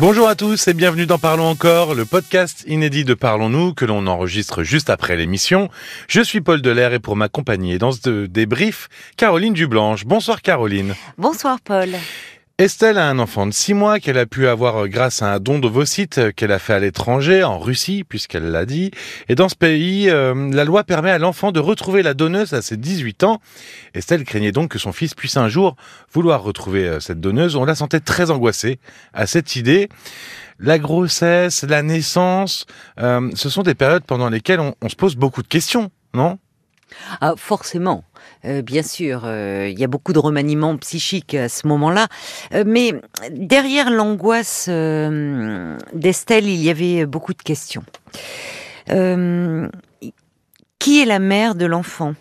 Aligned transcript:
Bonjour 0.00 0.28
à 0.28 0.36
tous 0.36 0.68
et 0.68 0.74
bienvenue 0.74 1.06
dans 1.06 1.18
Parlons 1.18 1.48
encore, 1.48 1.96
le 1.96 2.04
podcast 2.04 2.62
inédit 2.68 3.04
de 3.04 3.14
Parlons-nous 3.14 3.74
que 3.74 3.84
l'on 3.84 4.06
enregistre 4.06 4.62
juste 4.62 4.90
après 4.90 5.16
l'émission. 5.16 5.70
Je 6.06 6.20
suis 6.20 6.40
Paul 6.40 6.62
Delair 6.62 6.92
et 6.92 7.00
pour 7.00 7.16
m'accompagner 7.16 7.78
dans 7.78 7.90
ce 7.90 8.26
débrief, 8.26 8.88
Caroline 9.16 9.54
Dublanche. 9.54 10.04
Bonsoir 10.04 10.40
Caroline. 10.40 10.94
Bonsoir 11.16 11.58
Paul. 11.60 11.90
Estelle 12.60 12.98
a 12.98 13.08
un 13.08 13.20
enfant 13.20 13.46
de 13.46 13.52
6 13.52 13.74
mois 13.74 14.00
qu'elle 14.00 14.18
a 14.18 14.26
pu 14.26 14.48
avoir 14.48 14.78
euh, 14.78 14.86
grâce 14.88 15.22
à 15.22 15.32
un 15.32 15.38
don 15.38 15.60
d'ovocytes 15.60 16.18
euh, 16.18 16.32
qu'elle 16.32 16.50
a 16.50 16.58
fait 16.58 16.72
à 16.72 16.80
l'étranger, 16.80 17.44
en 17.44 17.60
Russie, 17.60 18.02
puisqu'elle 18.02 18.50
l'a 18.50 18.66
dit. 18.66 18.90
Et 19.28 19.36
dans 19.36 19.48
ce 19.48 19.54
pays, 19.54 20.10
euh, 20.10 20.34
la 20.52 20.64
loi 20.64 20.82
permet 20.82 21.12
à 21.12 21.18
l'enfant 21.18 21.52
de 21.52 21.60
retrouver 21.60 22.02
la 22.02 22.14
donneuse 22.14 22.54
à 22.54 22.60
ses 22.60 22.76
18 22.76 23.22
ans. 23.22 23.40
Estelle 23.94 24.24
craignait 24.24 24.50
donc 24.50 24.72
que 24.72 24.80
son 24.80 24.90
fils 24.90 25.14
puisse 25.14 25.36
un 25.36 25.48
jour 25.48 25.76
vouloir 26.12 26.42
retrouver 26.42 26.98
cette 27.00 27.20
donneuse. 27.20 27.54
On 27.54 27.64
la 27.64 27.76
sentait 27.76 28.00
très 28.00 28.32
angoissée 28.32 28.80
à 29.12 29.28
cette 29.28 29.54
idée. 29.54 29.88
La 30.58 30.80
grossesse, 30.80 31.62
la 31.62 31.84
naissance, 31.84 32.66
ce 32.98 33.48
sont 33.48 33.62
des 33.62 33.76
périodes 33.76 34.02
pendant 34.02 34.28
lesquelles 34.28 34.58
on 34.58 34.88
se 34.88 34.96
pose 34.96 35.14
beaucoup 35.14 35.42
de 35.42 35.48
questions, 35.48 35.92
non? 36.12 36.40
Ah, 37.20 37.34
forcément. 37.36 38.04
Euh, 38.44 38.62
bien 38.62 38.82
sûr, 38.82 39.22
euh, 39.24 39.68
il 39.70 39.78
y 39.78 39.84
a 39.84 39.86
beaucoup 39.86 40.12
de 40.12 40.18
remaniements 40.18 40.76
psychiques 40.76 41.34
à 41.34 41.48
ce 41.48 41.66
moment-là. 41.66 42.08
Euh, 42.54 42.64
mais 42.66 42.94
derrière 43.30 43.90
l'angoisse 43.90 44.68
d'Estelle, 44.68 46.46
il 46.46 46.62
y 46.62 46.70
avait 46.70 47.06
beaucoup 47.06 47.34
de 47.34 47.42
questions. 47.42 47.84
qui 50.78 51.02
est 51.02 51.06
la 51.06 51.18
mère 51.18 51.54
de 51.54 51.66
l'enfant 51.66 52.14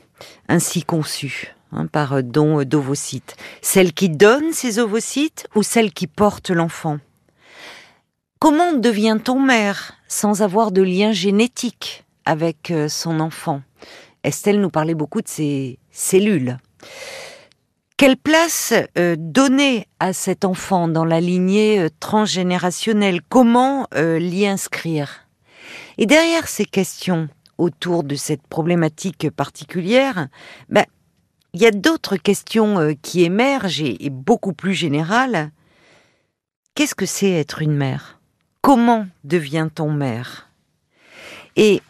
ainsi 0.49 0.83
conçu 0.83 1.53
hein, 1.71 1.85
par 1.85 2.23
don 2.23 2.63
d'ovocytes 2.63 3.37
Celle 3.61 3.93
qui 3.93 4.09
donne 4.09 4.51
ses 4.51 4.79
ovocytes 4.79 5.47
ou 5.55 5.63
celle 5.63 5.93
qui 5.93 6.07
porte 6.07 6.49
l'enfant? 6.49 6.97
Comment 8.39 8.73
devient-on 8.73 9.39
mère 9.39 9.93
sans 10.07 10.41
avoir 10.41 10.71
de 10.71 10.81
lien 10.81 11.11
génétique 11.11 12.05
avec 12.25 12.73
son 12.89 13.19
enfant? 13.19 13.61
Estelle 14.27 14.59
nous 14.59 14.69
parlait 14.69 14.93
beaucoup 14.93 15.21
de 15.21 15.27
ses 15.27 15.79
cellules. 15.89 16.57
Quelle 17.95 18.17
place 18.17 18.73
euh, 18.97 19.15
donner 19.17 19.87
à 19.99 20.11
cet 20.11 20.43
enfant 20.43 20.87
dans 20.89 21.05
la 21.05 21.21
lignée 21.21 21.79
euh, 21.79 21.89
transgénérationnelle? 21.99 23.21
Comment 23.29 23.87
euh, 23.95 24.19
l'y 24.19 24.45
inscrire? 24.45 25.27
Et 25.97 26.05
derrière 26.05 26.47
ces 26.47 26.65
questions 26.65 27.29
autour 27.57 28.03
de 28.03 28.15
cette 28.15 28.45
problématique 28.45 29.31
particulière, 29.31 30.27
ben, 30.69 30.85
il 31.53 31.61
y 31.61 31.65
a 31.65 31.71
d'autres 31.71 32.17
questions 32.17 32.95
qui 33.01 33.23
émergent 33.23 33.81
et, 33.81 34.05
et 34.05 34.09
beaucoup 34.11 34.53
plus 34.53 34.73
générales. 34.73 35.51
Qu'est-ce 36.75 36.93
que 36.93 37.07
c'est 37.07 37.31
être 37.31 37.61
une 37.61 37.75
mère? 37.75 38.19
Comment 38.61 39.07
devient-on 39.23 39.91
mère? 39.91 40.51
Et 41.55 41.81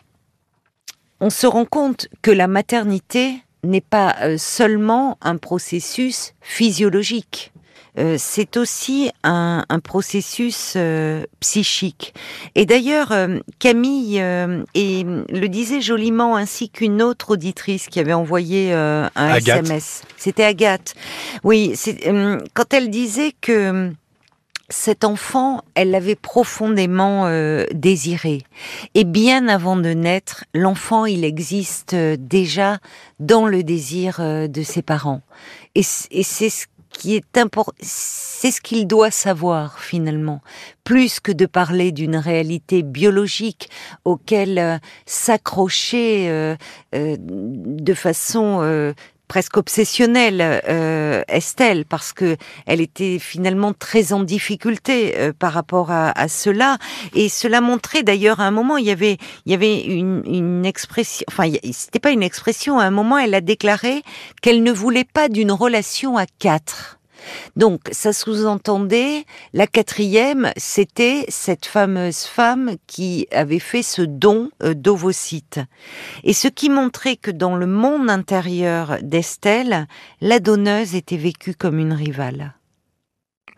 on 1.19 1.29
se 1.29 1.47
rend 1.47 1.65
compte 1.65 2.07
que 2.21 2.31
la 2.31 2.47
maternité 2.47 3.41
n'est 3.63 3.81
pas 3.81 4.15
euh, 4.21 4.37
seulement 4.37 5.17
un 5.21 5.37
processus 5.37 6.33
physiologique. 6.41 7.51
Euh, 7.97 8.15
c'est 8.19 8.57
aussi 8.57 9.09
un, 9.23 9.63
processus 9.83 10.73
euh, 10.75 11.23
psychique. 11.39 12.13
Et 12.53 12.67
d'ailleurs, 12.67 13.11
Camille 13.57 14.19
et, 14.19 15.03
le 15.03 15.47
disait 15.47 15.81
joliment, 15.81 16.35
ainsi 16.35 16.69
qu'une 16.69 17.01
autre 17.01 17.31
auditrice 17.31 17.87
qui 17.87 17.99
avait 17.99 18.13
envoyé 18.13 18.71
un 18.71 19.09
SMS. 19.35 20.03
C'était 20.15 20.43
Agathe. 20.43 20.93
Oui, 21.43 21.73
quand 22.53 22.71
elle 22.71 22.91
disait 22.91 23.33
que 23.41 23.91
cet 24.69 25.05
enfant, 25.05 25.61
elle 25.75 25.91
l'avait 25.91 26.15
profondément 26.15 27.25
euh, 27.27 27.65
désiré. 27.73 28.41
Et 28.95 29.05
bien 29.05 29.47
avant 29.47 29.77
de 29.77 29.89
naître, 29.89 30.43
l'enfant, 30.53 31.05
il 31.05 31.23
existe 31.23 31.93
euh, 31.93 32.17
déjà 32.19 32.79
dans 33.19 33.45
le 33.45 33.63
désir 33.63 34.17
euh, 34.19 34.47
de 34.47 34.63
ses 34.63 34.81
parents. 34.81 35.21
Et, 35.75 35.83
c'est 35.83 36.49
ce 36.49 36.65
qui 36.89 37.15
est 37.15 37.37
important, 37.37 37.73
c'est 37.79 38.51
ce 38.51 38.59
qu'il 38.59 38.87
doit 38.87 39.11
savoir 39.11 39.79
finalement, 39.79 40.41
plus 40.83 41.19
que 41.19 41.31
de 41.31 41.45
parler 41.45 41.91
d'une 41.91 42.17
réalité 42.17 42.81
biologique 42.81 43.69
auquel 44.03 44.81
s'accrocher 45.05 46.55
de 46.93 47.93
façon 47.93 48.93
presque 49.27 49.57
obsessionnelle, 49.57 50.61
euh, 50.67 51.23
Estelle, 51.27 51.85
parce 51.85 52.13
que 52.13 52.37
elle 52.65 52.81
était 52.81 53.19
finalement 53.19 53.73
très 53.73 54.13
en 54.13 54.23
difficulté 54.23 55.13
euh, 55.17 55.33
par 55.37 55.53
rapport 55.53 55.91
à, 55.91 56.27
cela, 56.27 56.77
et 57.13 57.29
cela 57.29 57.61
montrait 57.61 58.03
d'ailleurs 58.03 58.39
à 58.39 58.45
un 58.45 58.51
moment 58.51 58.77
il 58.77 58.85
y 58.85 58.91
avait 58.91 59.17
il 59.45 59.51
y 59.51 59.55
avait 59.55 59.81
une, 59.81 60.23
une 60.25 60.65
expression, 60.65 61.25
enfin 61.29 61.49
c'était 61.71 61.99
pas 61.99 62.11
une 62.11 62.23
expression, 62.23 62.79
à 62.79 62.83
un 62.85 62.91
moment 62.91 63.17
elle 63.17 63.33
a 63.33 63.41
déclaré 63.41 64.03
qu'elle 64.41 64.63
ne 64.63 64.71
voulait 64.71 65.05
pas 65.05 65.29
d'une 65.29 65.51
relation 65.51 66.17
à 66.17 66.25
quatre. 66.25 66.96
Donc, 67.55 67.81
ça 67.91 68.13
sous-entendait, 68.13 69.25
la 69.53 69.67
quatrième, 69.67 70.51
c'était 70.57 71.25
cette 71.27 71.65
fameuse 71.65 72.23
femme 72.23 72.75
qui 72.87 73.27
avait 73.31 73.59
fait 73.59 73.83
ce 73.83 74.01
don 74.01 74.49
euh, 74.63 74.73
d'ovocytes. 74.73 75.59
Et 76.23 76.33
ce 76.33 76.47
qui 76.47 76.69
montrait 76.69 77.17
que 77.17 77.31
dans 77.31 77.55
le 77.55 77.67
monde 77.67 78.09
intérieur 78.09 78.97
d'Estelle, 79.01 79.87
la 80.21 80.39
donneuse 80.39 80.95
était 80.95 81.17
vécue 81.17 81.53
comme 81.53 81.79
une 81.79 81.93
rivale. 81.93 82.53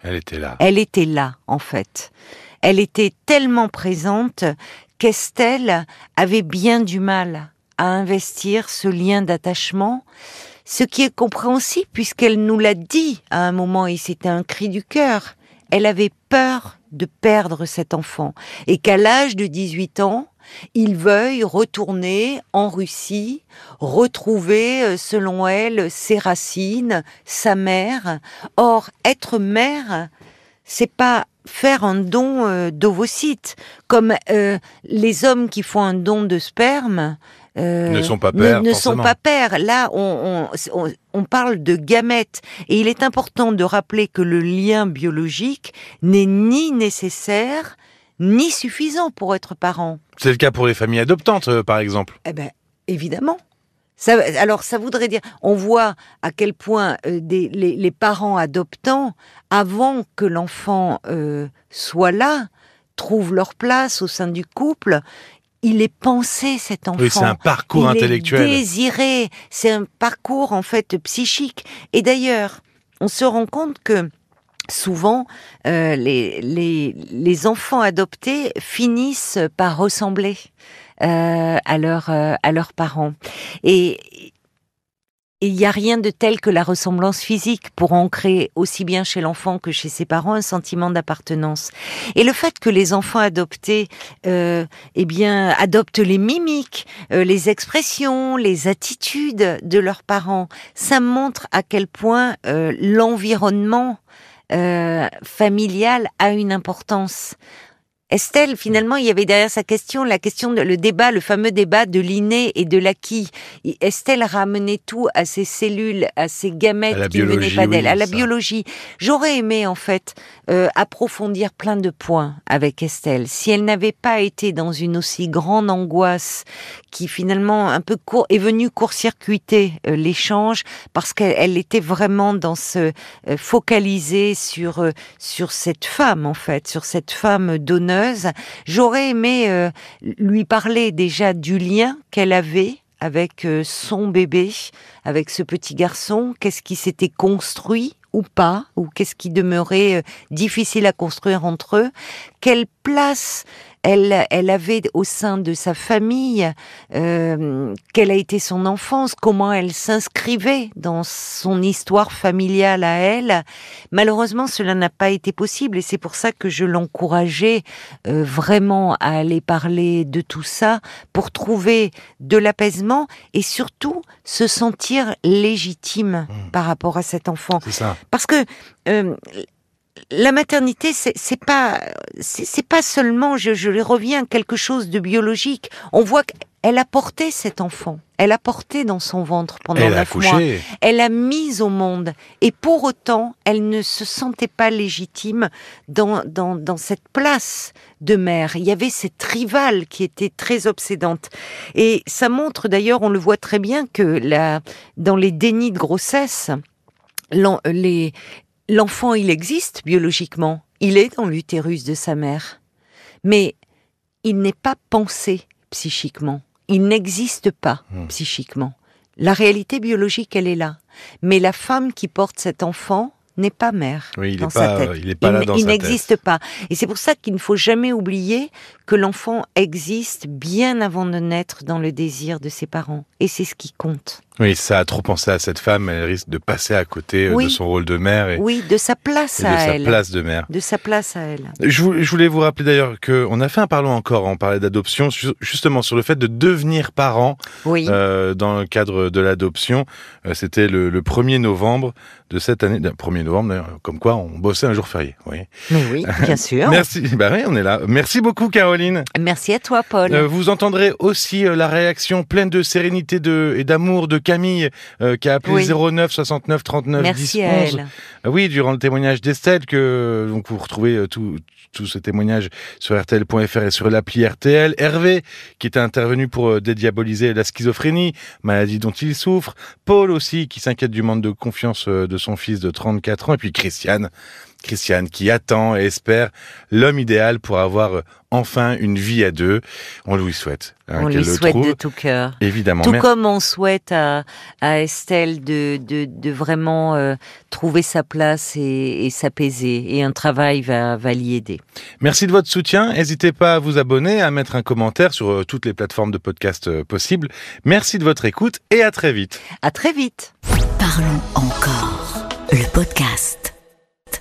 Elle 0.01 0.15
était 0.15 0.39
là. 0.39 0.55
Elle 0.59 0.77
était 0.77 1.05
là, 1.05 1.35
en 1.47 1.59
fait. 1.59 2.11
Elle 2.61 2.79
était 2.79 3.13
tellement 3.25 3.69
présente 3.69 4.43
qu'Estelle 4.97 5.85
avait 6.15 6.41
bien 6.41 6.81
du 6.81 6.99
mal 6.99 7.51
à 7.77 7.85
investir 7.85 8.69
ce 8.69 8.87
lien 8.87 9.21
d'attachement 9.21 10.03
ce 10.69 10.83
qui 10.83 11.01
est 11.01 11.13
compréhensible 11.13 11.87
puisqu'elle 11.91 12.45
nous 12.45 12.59
l'a 12.59 12.75
dit 12.75 13.23
à 13.31 13.39
un 13.47 13.51
moment 13.51 13.87
et 13.87 13.97
c'était 13.97 14.29
un 14.29 14.43
cri 14.43 14.69
du 14.69 14.83
cœur. 14.83 15.35
Elle 15.71 15.87
avait 15.87 16.11
peur 16.29 16.77
de 16.91 17.07
perdre 17.07 17.65
cet 17.65 17.95
enfant 17.95 18.35
et 18.67 18.77
qu'à 18.77 18.95
l'âge 18.95 19.35
de 19.35 19.47
18 19.47 19.99
ans, 19.99 20.27
il 20.75 20.95
veuille 20.95 21.43
retourner 21.43 22.39
en 22.53 22.69
Russie, 22.69 23.43
retrouver, 23.79 24.83
euh, 24.83 24.97
selon 24.97 25.47
elle, 25.47 25.89
ses 25.89 26.19
racines, 26.19 27.03
sa 27.25 27.55
mère. 27.55 28.19
Or, 28.55 28.91
être 29.05 29.39
mère, 29.39 30.09
c'est 30.65 30.91
pas 30.91 31.25
faire 31.47 31.83
un 31.83 31.95
don 31.95 32.45
euh, 32.45 32.69
d'ovocytes, 32.71 33.55
comme 33.87 34.13
euh, 34.29 34.59
les 34.83 35.25
hommes 35.25 35.49
qui 35.49 35.63
font 35.63 35.81
un 35.81 35.95
don 35.95 36.23
de 36.23 36.37
sperme, 36.37 37.17
euh, 37.59 37.89
ne 37.89 38.01
sont 38.01 38.17
pas 38.17 38.31
pères. 38.31 38.61
Ne, 38.61 38.73
sont 38.73 38.97
pas 38.97 39.15
pères. 39.15 39.59
Là, 39.59 39.89
on, 39.93 40.47
on, 41.13 41.23
parle 41.23 41.61
de 41.61 41.75
gamètes. 41.75 42.41
Et 42.67 42.79
il 42.79 42.87
est 42.87 43.03
important 43.03 43.51
de 43.51 43.63
rappeler 43.63 44.07
que 44.07 44.21
le 44.21 44.39
lien 44.39 44.85
biologique 44.85 45.73
n'est 46.01 46.25
ni 46.25 46.71
nécessaire, 46.71 47.77
ni 48.19 48.49
suffisant 48.49 49.11
pour 49.11 49.35
être 49.35 49.55
parent. 49.55 49.99
C'est 50.17 50.31
le 50.31 50.37
cas 50.37 50.51
pour 50.51 50.67
les 50.67 50.73
familles 50.73 51.01
adoptantes, 51.01 51.47
euh, 51.47 51.63
par 51.63 51.79
exemple. 51.79 52.19
Eh 52.25 52.33
ben, 52.33 52.49
évidemment. 52.87 53.37
Ça, 53.95 54.17
alors, 54.37 54.63
ça 54.63 54.77
voudrait 54.77 55.09
dire, 55.09 55.19
on 55.41 55.55
voit 55.55 55.95
à 56.21 56.31
quel 56.31 56.53
point 56.53 56.95
euh, 57.05 57.19
des, 57.21 57.49
les, 57.49 57.91
parents 57.91 58.37
adoptants, 58.37 59.13
avant 59.49 60.03
que 60.15 60.23
l'enfant 60.23 61.01
soit 61.69 62.11
là, 62.13 62.47
trouvent 62.95 63.33
leur 63.33 63.55
place 63.55 64.01
au 64.01 64.07
sein 64.07 64.27
du 64.27 64.45
couple 64.45 64.99
il 65.61 65.81
est 65.81 65.93
pensé 65.93 66.57
cet 66.57 66.87
enfant. 66.87 66.99
Oui, 66.99 67.09
c'est 67.09 67.23
un 67.23 67.35
parcours 67.35 67.83
il 67.91 67.97
intellectuel. 67.97 68.41
Est 68.41 68.57
désiré, 68.57 69.29
c'est 69.49 69.71
un 69.71 69.85
parcours 69.99 70.53
en 70.53 70.61
fait 70.61 70.97
psychique. 70.97 71.65
Et 71.93 72.01
d'ailleurs, 72.01 72.61
on 73.01 73.07
se 73.07 73.25
rend 73.25 73.45
compte 73.45 73.77
que 73.83 74.09
souvent 74.69 75.25
euh, 75.67 75.95
les, 75.95 76.41
les, 76.41 76.95
les 77.11 77.47
enfants 77.47 77.81
adoptés 77.81 78.51
finissent 78.59 79.39
par 79.57 79.77
ressembler 79.77 80.37
euh, 81.01 81.57
à, 81.63 81.77
leur, 81.77 82.09
euh, 82.09 82.35
à 82.43 82.51
leurs 82.51 82.73
parents. 82.73 83.13
Et 83.63 84.33
il 85.41 85.53
n'y 85.53 85.65
a 85.65 85.71
rien 85.71 85.97
de 85.97 86.09
tel 86.09 86.41
que 86.41 86.49
la 86.49 86.63
ressemblance 86.63 87.21
physique 87.21 87.69
pour 87.75 87.93
ancrer 87.93 88.51
aussi 88.55 88.83
bien 88.83 89.05
chez 89.05 89.21
l'enfant 89.21 89.57
que 89.57 89.71
chez 89.71 89.87
ses 89.87 90.05
parents 90.05 90.33
un 90.33 90.41
sentiment 90.41 90.89
d'appartenance. 90.89 91.71
Et 92.15 92.23
le 92.23 92.33
fait 92.33 92.59
que 92.59 92.69
les 92.69 92.93
enfants 92.93 93.19
adoptés, 93.19 93.87
euh, 94.27 94.65
eh 94.95 95.05
bien, 95.05 95.49
adoptent 95.57 95.99
les 95.99 96.17
mimiques, 96.17 96.87
euh, 97.13 97.23
les 97.23 97.49
expressions, 97.49 98.35
les 98.35 98.67
attitudes 98.67 99.59
de 99.63 99.79
leurs 99.79 100.03
parents, 100.03 100.49
ça 100.75 100.99
montre 100.99 101.47
à 101.51 101.63
quel 101.63 101.87
point 101.87 102.35
euh, 102.45 102.73
l'environnement 102.81 103.99
euh, 104.51 105.07
familial 105.23 106.09
a 106.19 106.31
une 106.31 106.51
importance. 106.51 107.35
Estelle, 108.11 108.57
finalement, 108.57 108.95
il 108.95 109.05
y 109.05 109.11
avait 109.11 109.25
derrière 109.25 109.51
sa 109.51 109.63
question 109.63 110.03
la 110.03 110.17
question 110.17 110.51
de 110.51 110.61
le 110.61 110.77
débat, 110.77 111.11
le 111.11 111.19
fameux 111.19 111.51
débat 111.51 111.85
de 111.85 111.99
l'inné 111.99 112.51
et 112.55 112.65
de 112.65 112.79
l'acquis. 112.79 113.29
Estelle 113.81 114.23
ramenait 114.23 114.79
tout 114.83 115.07
à 115.13 115.25
ses 115.25 115.45
cellules, 115.45 116.07
à 116.15 116.27
ses 116.27 116.51
gamètes 116.51 117.09
qui 117.09 117.19
ne 117.19 117.25
venaient 117.25 117.51
pas 117.51 117.67
d'elle, 117.67 117.85
à 117.85 117.93
la 117.93 118.07
biologie. 118.07 118.63
J'aurais 118.97 119.37
aimé 119.37 119.67
en 119.67 119.75
fait 119.75 120.15
euh, 120.49 120.69
approfondir 120.73 121.53
plein 121.53 121.75
de 121.75 121.91
points 121.91 122.35
avec 122.47 122.81
Estelle. 122.81 123.27
Si 123.27 123.51
elle 123.51 123.63
n'avait 123.63 123.91
pas 123.91 124.21
été 124.21 124.53
dans 124.53 124.71
une 124.71 124.97
aussi 124.97 125.29
grande 125.29 125.69
angoisse 125.69 126.45
qui 126.89 127.07
finalement 127.07 127.69
un 127.69 127.81
peu 127.81 127.97
court, 127.97 128.25
est 128.29 128.37
venue 128.37 128.69
court-circuiter 128.69 129.73
euh, 129.87 129.95
l'échange 129.95 130.63
parce 130.93 131.13
qu'elle 131.13 131.57
était 131.57 131.79
vraiment 131.79 132.33
dans 132.33 132.55
ce 132.55 132.91
euh, 133.27 134.33
sur 134.35 134.91
sur 135.17 135.51
cette 135.51 135.85
femme 135.85 136.25
en 136.25 136.33
fait, 136.33 136.67
sur 136.67 136.85
cette 136.85 137.11
femme 137.11 137.57
d'honneur 137.57 137.99
J'aurais 138.65 139.09
aimé 139.09 139.49
euh, 139.49 139.71
lui 140.01 140.45
parler 140.45 140.91
déjà 140.91 141.33
du 141.33 141.57
lien 141.57 141.97
qu'elle 142.11 142.33
avait 142.33 142.77
avec 142.99 143.45
euh, 143.45 143.63
son 143.63 144.07
bébé, 144.07 144.51
avec 145.05 145.29
ce 145.29 145.43
petit 145.43 145.75
garçon, 145.75 146.33
qu'est-ce 146.39 146.61
qui 146.61 146.75
s'était 146.75 147.09
construit 147.09 147.95
ou 148.11 148.23
pas, 148.23 148.65
ou 148.75 148.87
qu'est-ce 148.87 149.15
qui 149.15 149.29
demeurait 149.29 149.97
euh, 149.97 150.01
difficile 150.31 150.85
à 150.85 150.93
construire 150.93 151.45
entre 151.45 151.77
eux, 151.77 151.91
quelle 152.41 152.65
place 152.83 153.45
elle, 153.83 154.25
elle 154.29 154.49
avait 154.49 154.81
au 154.93 155.03
sein 155.03 155.37
de 155.37 155.53
sa 155.53 155.73
famille, 155.73 156.51
euh, 156.95 157.73
quelle 157.93 158.11
a 158.11 158.15
été 158.15 158.39
son 158.39 158.65
enfance, 158.65 159.15
comment 159.15 159.53
elle 159.53 159.73
s'inscrivait 159.73 160.69
dans 160.75 161.03
son 161.03 161.61
histoire 161.61 162.11
familiale 162.11 162.83
à 162.83 162.97
elle. 162.97 163.43
Malheureusement, 163.91 164.47
cela 164.47 164.75
n'a 164.75 164.89
pas 164.89 165.09
été 165.09 165.31
possible 165.31 165.77
et 165.77 165.81
c'est 165.81 165.97
pour 165.97 166.15
ça 166.15 166.31
que 166.31 166.49
je 166.49 166.65
l'encourageais 166.65 167.63
euh, 168.07 168.23
vraiment 168.23 168.95
à 168.95 169.19
aller 169.19 169.41
parler 169.41 170.05
de 170.05 170.21
tout 170.21 170.43
ça 170.43 170.81
pour 171.13 171.31
trouver 171.31 171.91
de 172.19 172.37
l'apaisement 172.37 173.07
et 173.33 173.41
surtout 173.41 174.01
se 174.23 174.47
sentir 174.47 175.15
légitime 175.23 176.27
mmh. 176.29 176.51
par 176.51 176.65
rapport 176.65 176.97
à 176.97 177.01
cet 177.01 177.29
enfant. 177.29 177.59
Ça. 177.69 177.95
Parce 178.11 178.25
que 178.25 178.43
euh, 178.87 179.15
la 180.11 180.31
maternité, 180.31 180.91
c'est 180.93 181.45
pas, 181.45 181.79
c'est 182.19 182.67
pas 182.67 182.81
seulement, 182.81 183.37
je, 183.37 183.53
je 183.53 183.81
reviens, 183.81 184.25
quelque 184.25 184.55
chose 184.55 184.89
de 184.89 184.99
biologique. 184.99 185.69
On 185.93 186.03
voit 186.03 186.23
qu'elle 186.23 186.77
a 186.77 186.85
porté 186.85 187.31
cet 187.31 187.61
enfant. 187.61 187.99
Elle 188.17 188.33
a 188.33 188.37
porté 188.37 188.83
dans 188.83 188.99
son 188.99 189.23
ventre 189.23 189.59
pendant 189.63 189.81
elle 189.81 189.93
neuf 189.93 190.13
mois. 190.15 190.41
Elle 190.81 190.99
a 190.99 191.07
mis 191.07 191.61
au 191.61 191.69
monde. 191.69 192.13
Et 192.41 192.51
pour 192.51 192.83
autant, 192.83 193.33
elle 193.45 193.69
ne 193.69 193.81
se 193.81 194.03
sentait 194.03 194.49
pas 194.49 194.69
légitime 194.69 195.49
dans, 195.87 196.21
dans, 196.25 196.55
dans 196.55 196.75
cette 196.75 197.07
place 197.13 197.71
de 198.01 198.17
mère. 198.17 198.57
Il 198.57 198.63
y 198.63 198.71
avait 198.71 198.89
cette 198.89 199.23
rivale 199.23 199.87
qui 199.87 200.03
était 200.03 200.31
très 200.35 200.67
obsédante. 200.67 201.29
Et 201.75 202.03
ça 202.07 202.27
montre 202.27 202.67
d'ailleurs, 202.67 203.03
on 203.03 203.09
le 203.09 203.19
voit 203.19 203.37
très 203.37 203.59
bien, 203.59 203.85
que 203.87 204.03
la, 204.03 204.59
dans 204.97 205.15
les 205.15 205.31
dénis 205.31 205.71
de 205.71 205.79
grossesse, 205.79 206.51
les, 207.31 208.11
l'enfant, 208.69 209.13
il 209.13 209.29
existe 209.29 209.81
biologiquement, 209.85 210.63
il 210.79 210.97
est 210.97 211.17
dans 211.17 211.25
l'utérus 211.25 211.83
de 211.83 211.93
sa 211.93 212.15
mère, 212.15 212.61
mais 213.23 213.55
il 214.23 214.37
n'est 214.37 214.53
pas 214.53 214.75
pensé 214.89 215.41
psychiquement, 215.69 216.41
il 216.67 216.83
n'existe 216.83 217.51
pas 217.51 217.83
hmm. 217.91 218.07
psychiquement. 218.07 218.73
La 219.17 219.33
réalité 219.33 219.81
biologique, 219.81 220.35
elle 220.35 220.47
est 220.47 220.55
là. 220.55 220.77
Mais 221.21 221.39
la 221.39 221.51
femme 221.51 221.91
qui 221.91 222.07
porte 222.07 222.39
cet 222.39 222.63
enfant, 222.63 223.13
n'est 223.39 223.49
pas 223.49 223.71
mère 223.71 224.11
oui, 224.17 224.33
il 224.33 224.39
dans 224.39 224.49
sa 224.49 224.77
tête. 224.77 224.91
Il, 225.01 225.09
est 225.09 225.15
pas 225.15 225.31
là 225.31 225.43
dans 225.43 225.55
il 225.55 225.65
n'existe 225.65 226.15
pas. 226.17 226.39
Et 226.69 226.75
c'est 226.75 226.87
pour 226.87 226.97
ça 226.97 227.15
qu'il 227.15 227.33
ne 227.33 227.39
faut 227.39 227.55
jamais 227.55 227.91
oublier 227.91 228.51
que 228.85 228.95
l'enfant 228.95 229.45
existe 229.55 230.27
bien 230.27 230.81
avant 230.81 231.05
de 231.05 231.17
naître 231.17 231.63
dans 231.63 231.79
le 231.79 231.91
désir 231.91 232.39
de 232.39 232.49
ses 232.49 232.67
parents. 232.67 233.05
Et 233.19 233.27
c'est 233.27 233.45
ce 233.45 233.55
qui 233.55 233.73
compte. 233.77 234.21
Oui, 234.39 234.55
ça 234.55 234.79
a 234.79 234.85
trop 234.85 235.01
pensé 235.01 235.31
à 235.31 235.39
cette 235.39 235.59
femme, 235.59 235.89
elle 235.89 236.05
risque 236.05 236.29
de 236.29 236.37
passer 236.37 236.73
à 236.73 236.85
côté 236.85 237.27
euh, 237.27 237.43
de 237.43 237.49
son 237.49 237.67
rôle 237.67 237.83
de 237.83 237.97
mère. 237.97 238.29
Et, 238.29 238.37
oui, 238.37 238.63
de 238.69 238.77
sa 238.77 238.95
place 238.95 239.43
à 239.43 239.73
elle. 239.73 239.79
De 239.81 239.83
sa 239.83 239.89
place 239.89 240.11
de 240.11 240.21
mère. 240.21 240.45
De 240.49 240.59
sa 240.61 240.77
place 240.77 241.17
à 241.17 241.21
elle. 241.21 241.51
Je, 241.59 241.83
voulais 241.83 242.29
vous 242.29 242.39
rappeler 242.39 242.63
d'ailleurs 242.63 242.95
qu'on 243.05 243.41
a 243.41 243.49
fait 243.49 243.59
un 243.59 243.67
parlant 243.67 243.95
encore, 243.95 244.23
on 244.23 244.37
parlait 244.37 244.61
d'adoption, 244.61 245.09
justement 245.41 245.81
sur 245.81 245.97
le 245.97 246.03
fait 246.03 246.15
de 246.15 246.27
devenir 246.27 246.93
parent 246.93 247.37
oui. 247.65 247.87
euh, 247.89 248.33
dans 248.33 248.59
le 248.59 248.65
cadre 248.65 249.09
de 249.09 249.19
l'adoption. 249.19 249.85
Euh, 250.25 250.33
c'était 250.33 250.69
le, 250.69 250.89
le, 250.89 251.01
1er 251.01 251.39
novembre 251.39 251.93
de 252.29 252.39
cette 252.39 252.63
année, 252.63 252.79
1er 252.79 253.23
novembre 253.23 253.65
comme 253.81 253.99
quoi 253.99 254.15
on 254.15 254.29
bossait 254.39 254.67
un 254.67 254.73
jour 254.73 254.87
férié. 254.87 255.15
Oui. 255.25 255.39
Mais 255.69 255.83
oui, 255.91 256.05
bien 256.23 256.35
sûr. 256.37 256.69
Merci, 256.69 257.01
bah 257.17 257.29
oui, 257.33 257.41
on 257.45 257.57
est 257.57 257.63
là. 257.63 257.81
Merci 257.87 258.21
beaucoup 258.21 258.47
Caroline. 258.47 259.03
Merci 259.19 259.53
à 259.53 259.59
toi 259.59 259.83
Paul. 259.83 260.15
Vous 260.15 260.47
entendrez 260.47 260.93
aussi 260.99 261.43
la 261.43 261.67
réaction 261.67 262.23
pleine 262.23 262.49
de 262.49 262.63
sérénité 262.63 263.08
de, 263.17 263.55
et 263.57 263.63
d'amour 263.63 264.07
de 264.07 264.19
Camille 264.19 264.69
euh, 265.01 265.17
qui 265.17 265.29
a 265.29 265.35
appelé 265.35 265.65
09 265.65 266.11
69 266.11 266.63
39 266.63 267.01
Merci 267.01 267.37
10 267.37 267.41
à 267.41 267.47
11. 267.47 267.79
Elle. 268.23 268.31
Oui, 268.31 268.49
durant 268.49 268.71
le 268.71 268.77
témoignage 268.77 269.21
d'Estelle 269.21 269.65
que 269.65 270.27
donc 270.29 270.49
vous 270.49 270.57
retrouvez 270.57 271.07
tout 271.07 271.37
tout 271.71 271.85
ce 271.85 271.99
témoignage 271.99 272.49
sur 272.79 272.99
RTL.fr 272.99 273.57
et 273.57 273.71
sur 273.71 273.89
l'appli 273.89 274.25
RTL. 274.25 274.73
Hervé, 274.77 275.23
qui 275.59 275.67
était 275.67 275.79
intervenu 275.79 276.27
pour 276.27 276.61
dédiaboliser 276.61 277.33
la 277.33 277.43
schizophrénie, 277.43 278.13
maladie 278.41 278.79
dont 278.79 278.91
il 278.91 279.13
souffre. 279.13 279.55
Paul 279.85 280.09
aussi, 280.09 280.47
qui 280.47 280.59
s'inquiète 280.59 280.91
du 280.91 281.03
manque 281.03 281.21
de 281.21 281.29
confiance 281.29 281.87
de 281.87 282.17
son 282.17 282.35
fils 282.35 282.59
de 282.59 282.71
34 282.71 283.29
ans. 283.29 283.33
Et 283.35 283.37
puis 283.37 283.51
Christiane, 283.51 284.09
Christiane 284.63 285.09
qui 285.09 285.31
attend 285.31 285.75
et 285.75 285.85
espère 285.85 286.29
l'homme 286.71 286.99
idéal 286.99 287.39
pour 287.39 287.59
avoir 287.59 287.93
euh, 287.95 288.01
enfin 288.31 288.75
une 288.79 288.97
vie 288.97 289.23
à 289.23 289.31
deux. 289.31 289.61
On 290.05 290.15
lui 290.17 290.33
souhaite. 290.33 290.75
Hein, 290.87 290.99
on 291.03 291.07
lui 291.07 291.23
souhaite 291.23 291.55
de 291.55 291.73
tout 291.73 291.91
cœur. 291.91 292.33
Évidemment. 292.41 292.83
Tout 292.83 292.93
comme 292.93 293.25
on 293.25 293.39
souhaite 293.39 293.91
à, 293.91 294.23
à 294.61 294.81
Estelle 294.81 295.43
de, 295.43 295.77
de, 295.77 296.05
de 296.09 296.29
vraiment 296.31 296.95
euh, 296.95 297.15
trouver 297.49 297.81
sa 297.81 298.03
place 298.03 298.55
et, 298.55 299.05
et 299.05 299.09
s'apaiser. 299.09 299.95
Et 299.95 300.03
un 300.03 300.11
travail 300.11 300.61
va, 300.61 300.97
va 300.97 301.13
l'y 301.13 301.35
aider. 301.35 301.61
Merci 302.01 302.27
de 302.27 302.31
votre 302.31 302.49
soutien. 302.49 302.93
N'hésitez 302.93 303.31
pas 303.31 303.55
à 303.55 303.59
vous 303.59 303.77
abonner, 303.77 304.21
à 304.21 304.29
mettre 304.29 304.55
un 304.55 304.61
commentaire 304.63 305.13
sur 305.13 305.29
euh, 305.31 305.45
toutes 305.45 305.65
les 305.65 305.73
plateformes 305.73 306.11
de 306.11 306.17
podcast 306.17 306.83
possibles. 306.83 307.29
Merci 307.65 307.97
de 307.97 308.03
votre 308.03 308.25
écoute 308.25 308.59
et 308.71 308.83
à 308.83 308.91
très 308.91 309.13
vite. 309.13 309.39
À 309.61 309.71
très 309.71 309.93
vite. 309.93 310.33
Parlons 310.77 311.21
encore. 311.35 312.27
Le 312.51 312.65
podcast. 312.73 313.53